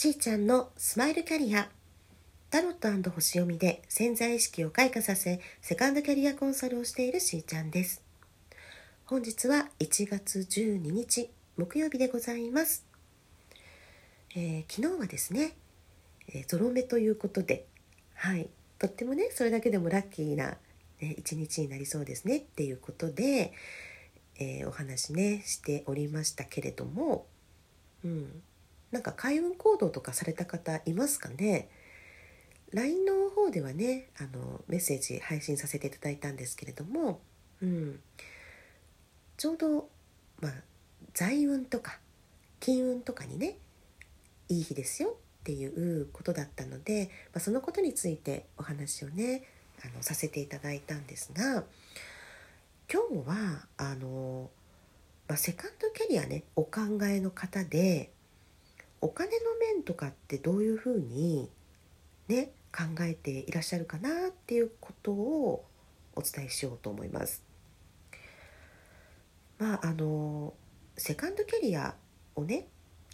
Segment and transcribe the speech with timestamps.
[0.00, 1.68] しーちゃんのスマイルキャリア。
[2.50, 8.00] タロット星読みで潜在意識を開花させセカンドキャリアコンサルをしているしーちゃんです。
[9.06, 12.86] 本日は1月12日木曜日でございます、
[14.36, 15.56] えー、昨日はですね、
[16.28, 17.66] えー、ゾロ目ということで
[18.14, 18.48] はい。
[18.78, 20.58] とってもねそれだけでもラッキーな、
[21.00, 23.52] ね、一日になりそうですねっていうことで、
[24.38, 27.26] えー、お話ねしておりましたけれども
[28.04, 28.42] うん。
[28.90, 31.68] なんか開運行動とかされた方いますかね
[32.72, 37.20] ？LINE の方ではねあのメッセージ配信させていただいたんですけれども、
[37.62, 38.00] うん、
[39.36, 39.88] ちょうど、
[40.40, 40.52] まあ、
[41.14, 41.98] 財運とか
[42.60, 43.58] 金運とかにね
[44.48, 49.44] いい日ですよっていうことだったので、まあ、そのことについてお話をね
[49.84, 51.64] あのさせていただいたんですが
[52.92, 54.50] 今日はあの、
[55.28, 58.10] まあ、セカンドキャリアねお考えの方で
[59.00, 61.50] お金の面とかってどういうふうに
[62.28, 65.64] ね考えていらっしゃるかなっていうことを
[66.14, 67.42] お伝えしようと思います。
[69.58, 70.54] まああの
[70.96, 71.94] セカンドキャリア
[72.34, 72.66] をね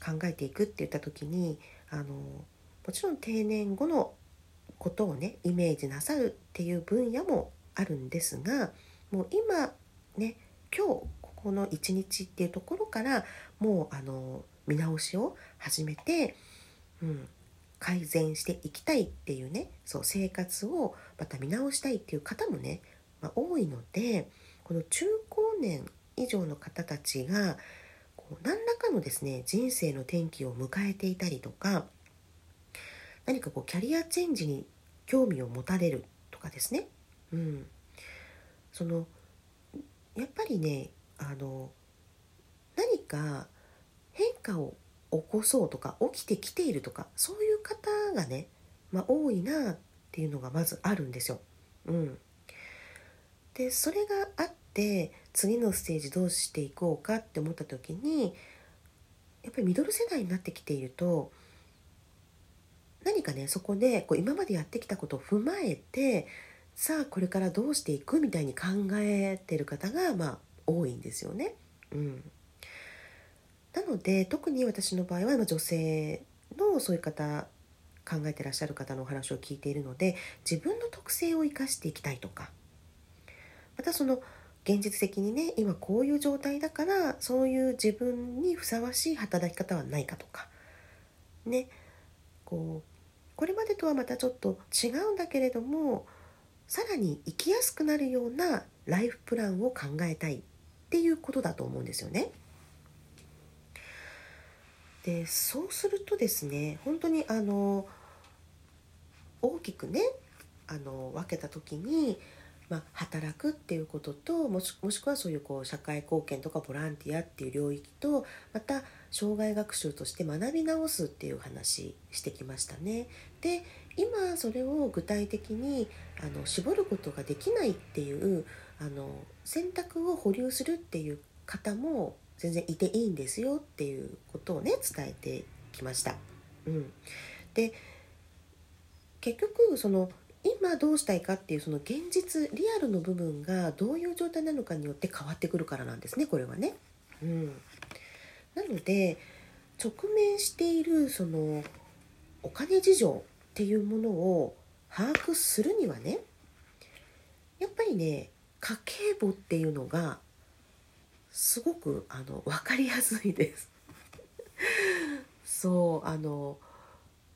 [0.05, 1.59] 考えていくって言った時に
[1.91, 2.45] あのも
[2.93, 4.15] ちろん定年後の
[4.79, 8.73] ことをねイメージなさるっていう分野もあるんですが
[9.11, 9.73] もう今
[10.17, 10.37] ね
[10.77, 13.25] 今日ここの一日っていうところから
[13.61, 16.35] もうあの見直しを始めて、
[17.03, 17.29] うん、
[17.79, 22.81] 改善していきたいっていうねそう生活をまた見直したいっていう方もね、
[23.21, 24.29] まあ、多いので
[24.63, 25.85] この中高年
[26.17, 27.59] 以上の方たちが
[28.17, 31.85] こう何らかのですね人生の転機を迎えていたりとか
[33.27, 34.65] 何かこうキャリアチェンジに
[35.07, 36.89] 興味を持たれるとかですね、
[37.33, 37.67] うん、
[38.73, 39.07] その
[40.17, 41.71] やっぱりねあの
[42.77, 43.47] 何か
[44.15, 44.75] 変化を
[45.11, 48.49] 起こそうとか起きてきているとかそういう方がね、
[48.91, 49.77] まあ、多いなっ
[50.11, 51.41] ていうのがまずあるんですよ。
[51.87, 52.19] うん、
[53.55, 58.35] でそれがあって次のステージどうしていこうかって思った時に
[59.43, 61.31] やっぱりミドル世代になってきていると
[63.05, 66.27] 何かねそこでこう今までやってきたことを踏まえて
[66.75, 71.55] さあこれからどうしていくみたいに考えてる方がまあ多いんですよね。
[71.93, 72.25] うん、
[73.75, 76.23] なので特に私の場合は女性
[76.57, 77.47] のそういう方
[78.09, 80.17] 考えてらっしゃる方のお話を聞いているので
[80.49, 82.51] 自分の特性を生かしていきたいとか
[83.77, 84.21] またその
[84.65, 90.49] 現実的にね今こういう状態だからそういう自分にふさわしい働き方はないかとか
[91.45, 91.69] ね
[92.45, 92.89] こう
[93.37, 96.07] これまでとはまたちょっと違うんだけれども
[96.67, 100.41] さらに生きやすくなるようなライフプランを考えたいっ
[100.91, 102.31] ていうことだと思うんですよね。
[105.05, 107.87] でそうするとですね本当にあの
[109.43, 110.01] 大きくね
[110.67, 112.19] あの分けた時に、
[112.71, 123.07] まあ、働くっていうことともしもしくはそういうこう社会貢献とかボランティアっていう領域とまた障害学習として学び直すっていう話してきましたね。
[123.43, 123.63] で
[123.97, 125.87] 今それを具体的に
[126.21, 128.47] あの絞ることができないっていう
[128.81, 129.11] あの
[129.45, 136.15] 選択を保留するっていう方も全然いていいんですよっていうことをね伝えてきました。
[136.67, 136.93] うん、
[137.55, 137.73] で
[139.21, 140.11] 結局その
[140.43, 146.75] 今どうしたいかっていうその現実リアルの部分がどういう状態なのかによって変わってくるからなんですねこれはね。
[147.23, 147.47] うん、
[148.55, 149.17] なので
[149.83, 151.65] 直面しているその
[152.43, 154.55] お金事情っていうものを
[154.91, 156.19] 把握するにはね
[157.59, 158.31] やっぱりね
[158.61, 160.19] 家計簿っていうのが
[161.35, 163.69] すごくあの分かりやすいです
[165.45, 166.59] そうあの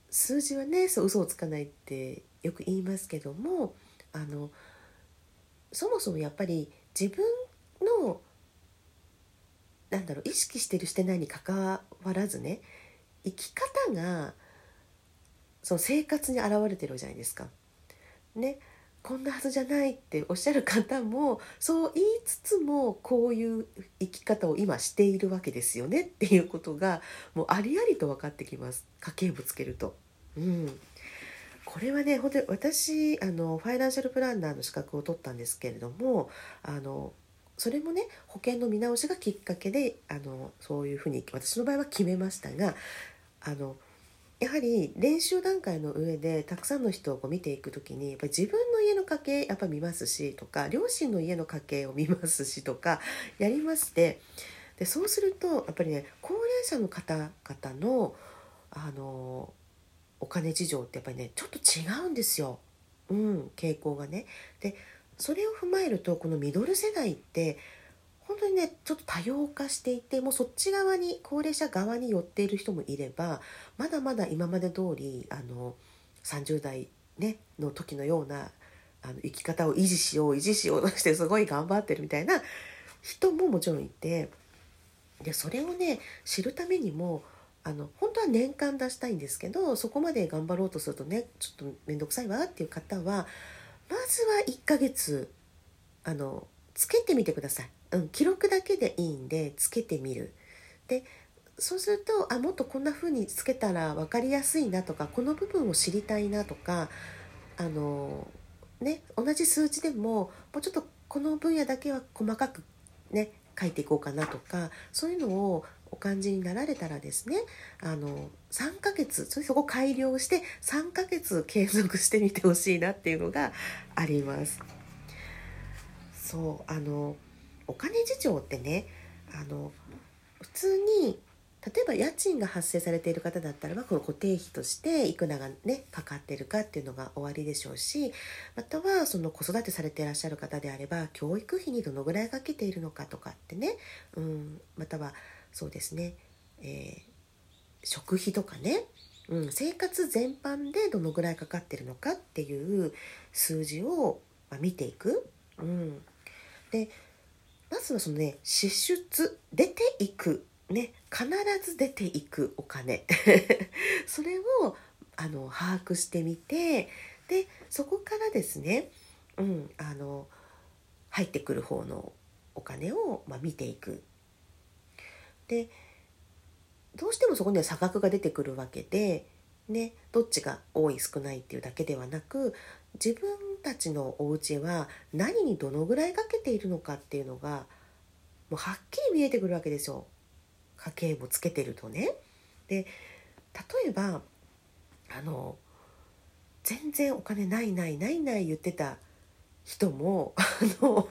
[0.09, 3.75] 数字はねそう嘘をつかないってよく言いますけども
[4.12, 4.53] あの
[5.73, 7.25] そもそもやっぱり自分
[7.81, 8.21] の
[9.91, 12.61] なんだろう意識してるしてないにかかわらずね
[13.25, 14.33] 生き方が
[15.65, 17.49] その生活に現れてるじゃないですか。
[18.37, 18.61] ね
[19.03, 23.67] こんなはずじゃないっておっしゃる方もそう言いつつもこういう
[24.00, 27.00] 生き方を今しているわけですよねっていうことが
[27.35, 29.97] もうありありと分かってきます家計簿つけると。
[30.37, 30.81] うん、
[31.65, 36.31] これはね本当に私あのファイナンシャルプランナーの資格を取ったんですけれども
[36.62, 37.12] あの
[37.56, 42.75] それもね保険の見直しがきっかけであのそういうふうに私の場合は決めましたが
[43.41, 43.77] あの
[44.40, 53.00] やはり練習段階の上でたくさんの人をこう見ていく時にやっぱ自分の家の家計やっぱ見ますしとか両親の家の家計を見ますしとか
[53.38, 54.20] やりまして
[54.79, 58.14] でそうするとやっぱりね高齢者の方々の
[58.70, 59.52] あの
[60.20, 62.58] お金事情ってやっぱりねちょっと違うんですよ、
[63.08, 64.26] うん、傾向がね。
[64.61, 64.76] で
[65.17, 67.58] それを踏まえるとこのミドル世代って
[68.29, 73.41] 本当にねちょっと多様化していてもうそっち側に高齢者側に寄っている人もいれば
[73.79, 75.75] まだまだ今まで通りあの
[76.25, 76.89] 30代、
[77.19, 78.51] ね、の時のような
[79.03, 82.43] あの生き方を維持しよう維持しようとしてすごい頑張ってるみたいな
[83.01, 84.29] 人ももちろんいて
[85.23, 87.23] でそれをね知るためにも
[87.65, 93.27] あの本当は年間出したいんですけどそこまで頑張ろうとするとねちょっと面倒くさいわっていう方は
[93.89, 95.31] まずは1ヶ月
[96.05, 97.71] あのつけてみてください。
[97.90, 100.32] うん、記録だけでいいんでつけてみる。
[100.88, 101.05] で
[101.58, 106.88] そうするとあもっとこんな風につけたら分かりやすいなとかこの部分を知りたいなとか
[107.56, 108.29] あの
[108.81, 112.62] ね同じ数字でももうちょっとこの分野だけは細かく
[113.11, 117.37] ね書いていこうかなとかそういうのをお感じになられたらですね
[117.82, 123.52] あの3ヶ月それそこ改良して3ヶ月継続してみてほしいなっていうのが
[123.96, 124.61] あります。
[126.14, 127.17] そうあの
[127.69, 128.88] お金事情ってね
[129.32, 129.70] あの
[130.41, 131.19] 普通に
[131.65, 138.12] 例えば家賃が発生されている方だったらばこの固定費としていくらがねかかってるかっていうのが終わりでしょうし
[138.56, 143.76] またはその子育てされていらっしゃる方であれば教育費にどのぐらいかけているのかとかってね、
[144.17, 145.12] うん、または
[145.53, 146.15] そうですね、
[146.62, 147.05] えー、
[147.82, 148.85] 食費とかね、
[149.29, 152.93] うん、生活全般でどのぐらいかかってるのかっていう
[153.32, 154.20] 数字を、
[154.50, 155.29] ま、見ていく。
[155.59, 156.00] うん、
[156.70, 156.88] で
[157.70, 161.29] まずはそのね支出出ていくね必
[161.65, 163.05] ず出ていくお金
[164.06, 164.76] それを
[165.17, 166.88] あの把握してみて
[167.29, 168.91] でそこからですね、
[169.37, 170.26] うん、あの
[171.11, 172.12] 入ってくる方の
[172.55, 174.03] お金を、まあ、見ていく。
[175.47, 175.70] で
[176.94, 179.26] どうしてもそこには差額が出てくるわけで、
[179.69, 182.55] ね、どっちが多い少ないっていうだけではなく
[182.94, 183.31] 自分
[183.62, 187.67] たちのお家は何にどのぐらいかけているのかっていうのが
[188.50, 190.06] もうはっきり見えてくるわけですよ
[190.76, 192.14] 家計簿つけてるとね。
[192.69, 192.87] で
[193.85, 194.23] 例えば
[195.11, 195.56] あの
[196.62, 198.99] 全然お金ないないないない言ってた
[199.64, 200.43] 人もあ
[200.82, 201.08] の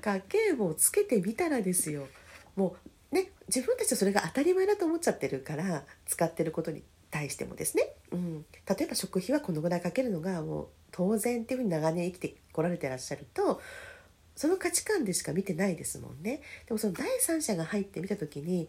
[0.00, 2.08] 家計簿をつけてみたらですよ
[2.56, 2.76] も
[3.12, 6.82] うね自分たちはそれが当たり前だと思っちゃってるから使ってることに
[7.14, 13.60] 対してもですね、うん、例えば食費はこのぐらいかけるのがもう当然っていうふうに長年生きてこられてらっしゃると
[14.34, 16.42] その価値観でしか見てないですもんね。
[16.66, 18.68] でもその第三者が入ってみた時に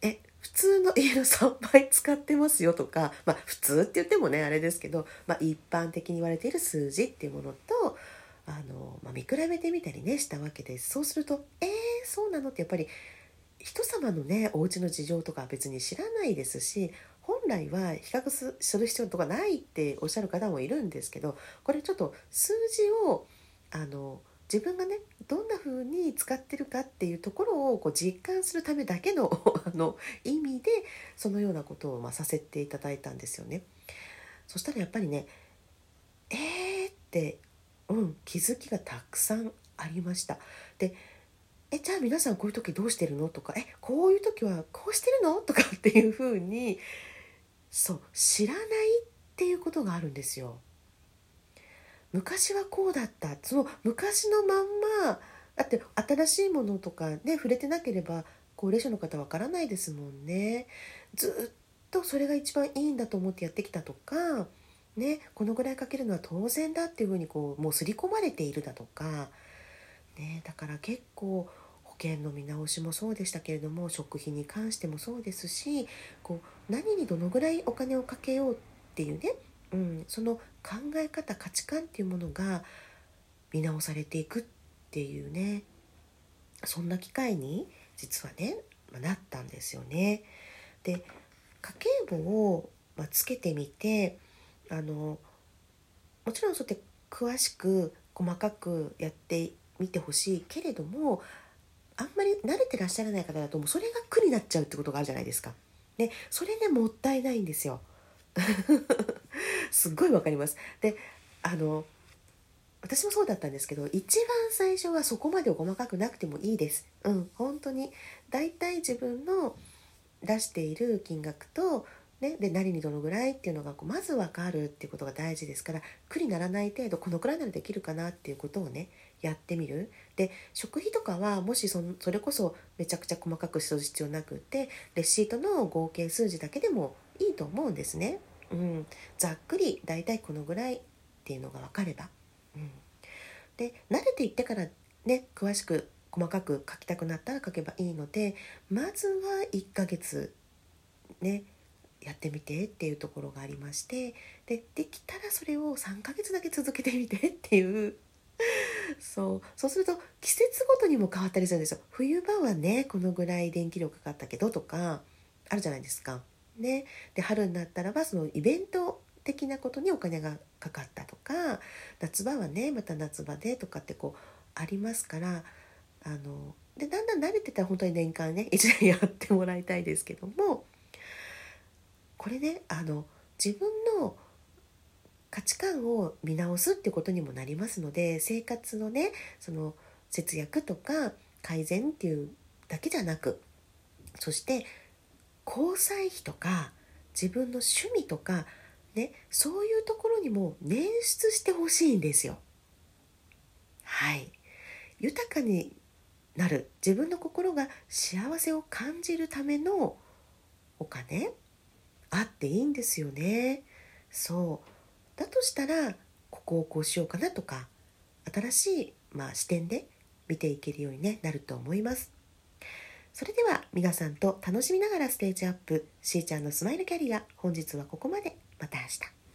[0.00, 7.98] え普通の家の3倍使ってますよとかまあ普通って言ってもねあれですけど、まあ、一般的に言われている数字っていうものと
[8.46, 10.90] あの、まあ、見比べてみたりねしたわけです。
[10.90, 11.68] そうするとえー、
[12.06, 12.88] そうなのってやっぱり
[13.58, 16.92] 人様のねお家の事情とかは別に知らないですし
[17.48, 23.26] 来は比較する必要とかないっておっしゃる方もいるんですけどこれちょっと数字を
[23.70, 24.20] あの
[24.52, 29.30] 自分がねどんな風に使ってるかっていうところをこう実感するためだけの
[29.66, 30.70] あの意味で
[31.16, 33.62] そのようなことをまあさせていただいたんですよね。
[34.46, 35.26] そしたらやっぱりね
[36.30, 37.38] えーって、
[37.88, 40.38] うん、気づきがたくさんありました。
[40.78, 40.94] で
[41.72, 43.28] えじゃあ皆さんこういう時どうしてるの？
[43.28, 45.34] とかえこういう時はこうしてるの？
[45.40, 46.78] とかっていうふうに
[47.78, 48.64] そう知らないっ
[49.36, 50.60] ていうことがあるんですよ。
[52.10, 53.36] 昔はこうだった。
[53.42, 54.66] その昔のまん
[55.04, 55.20] ま
[55.56, 58.24] だって新しいものとかね触れてなければ
[58.56, 60.68] 高齢者の方わからないですもんね。
[61.14, 64.46] ずっとそれが一番いいんだと思ってやってきたとか
[64.96, 69.28] ねこのぐらいかけるのは当然だっていうふうにこうもう刷り込まれているだとか。
[70.16, 71.46] ねだから結構
[71.84, 75.86] 保険の見直しもそうでしたけれども食費に関してもそうですし
[76.22, 78.56] こう何にどのぐらいお金をかけようっ
[78.94, 79.34] ていうね
[79.72, 82.62] うん、その考え方価値観っていうものが
[83.52, 84.44] 見直されていくっ
[84.90, 85.62] ていうね
[86.64, 88.58] そんな機会に実はね、
[88.92, 90.22] まあ、なったんですよね。
[90.82, 91.04] で
[91.62, 94.18] 家計簿を、まあ、つけてみて
[94.70, 95.18] あの
[96.24, 101.22] もちろんそうやって詳しく細かくやってみてほしいけれども
[101.96, 105.52] あんまり慣れてらっしゃらない方だともうそれが苦になっちゃうってことがあるじゃないですか。
[105.98, 107.80] ね、それねもったいないんですよ。
[109.70, 110.56] すっごいわかります。
[110.80, 110.96] で
[111.42, 111.84] あの
[112.82, 116.86] 私もそうだったんですけど一番最初はそこまで細かくなくてもいいです。
[117.04, 117.92] うん本当に
[118.30, 119.56] だいたい自分の
[120.22, 121.86] 出している金額と
[122.20, 128.88] ね、で何にどのぐらいっていうのがこうまず分かるっていうことが大事ですから苦にならない程度このくらいならできるかなっていうことをね
[129.20, 138.20] やってみるで食費とかはもしそそれこそめちゃくちゃ細かくする必要なくってレシートの合計数字だけでもいいと思うんですね。
[138.50, 138.86] うん、
[139.18, 140.80] ざっくり大体このぐらいっ
[141.24, 142.08] ていうのが分かれば。
[142.56, 142.70] うん、
[143.58, 144.68] で慣れていってから
[145.04, 148.36] ね詳しく細かく書きたくなったら書けばいいので
[148.70, 150.32] まずは1ヶ月
[151.20, 151.44] ね
[152.00, 154.14] やってみてっていうところがありまして
[154.46, 157.96] でできたらそれを3ヶ月だけ続けてみてっていう。
[159.00, 159.42] そう。
[159.56, 161.80] そうすると季節ごとにも変わったりするんですよ。
[161.90, 165.02] 冬場はねこのぐらい電気量かかったけどとか
[165.48, 166.22] あるじゃないですか。
[166.58, 171.60] ね、で春になったらばそのイベント的なことにお金がかかったとか
[172.00, 174.18] 夏場はねまた夏場でとかってこう
[174.54, 175.44] ありますから
[176.04, 180.64] あのでだんだん慣れてたら本当に年間ね1年やってもらいたいですけども
[182.26, 183.04] これねあの
[183.38, 183.68] 自分
[184.00, 184.16] の
[185.30, 189.74] 価値観を見直すってことにもなりますので生活のねその
[190.10, 192.30] 節約とか改善っていう
[192.66, 193.40] だけじゃなく
[194.18, 194.66] そして
[195.46, 196.72] 交際費とか
[197.14, 198.44] 自分の趣味とか
[198.96, 202.38] ねそういうところにも捻出してほしいんですよ。
[203.84, 204.32] はい
[204.98, 205.76] 豊かに
[206.34, 209.96] なる自分の心が幸せを感じるための
[210.80, 211.30] お金
[212.10, 213.62] あっていいんですよね。
[214.10, 215.94] そうだとしたら
[216.30, 217.68] ここをこうしようかなとか
[218.32, 219.86] 新しい、まあ、視点で
[220.28, 222.12] 見ていけるように、ね、なると思います。
[223.12, 229.25] それでは皆さんと楽しみながらステージアップしーちゃんのスマイルキャリア本日はここまでまた明日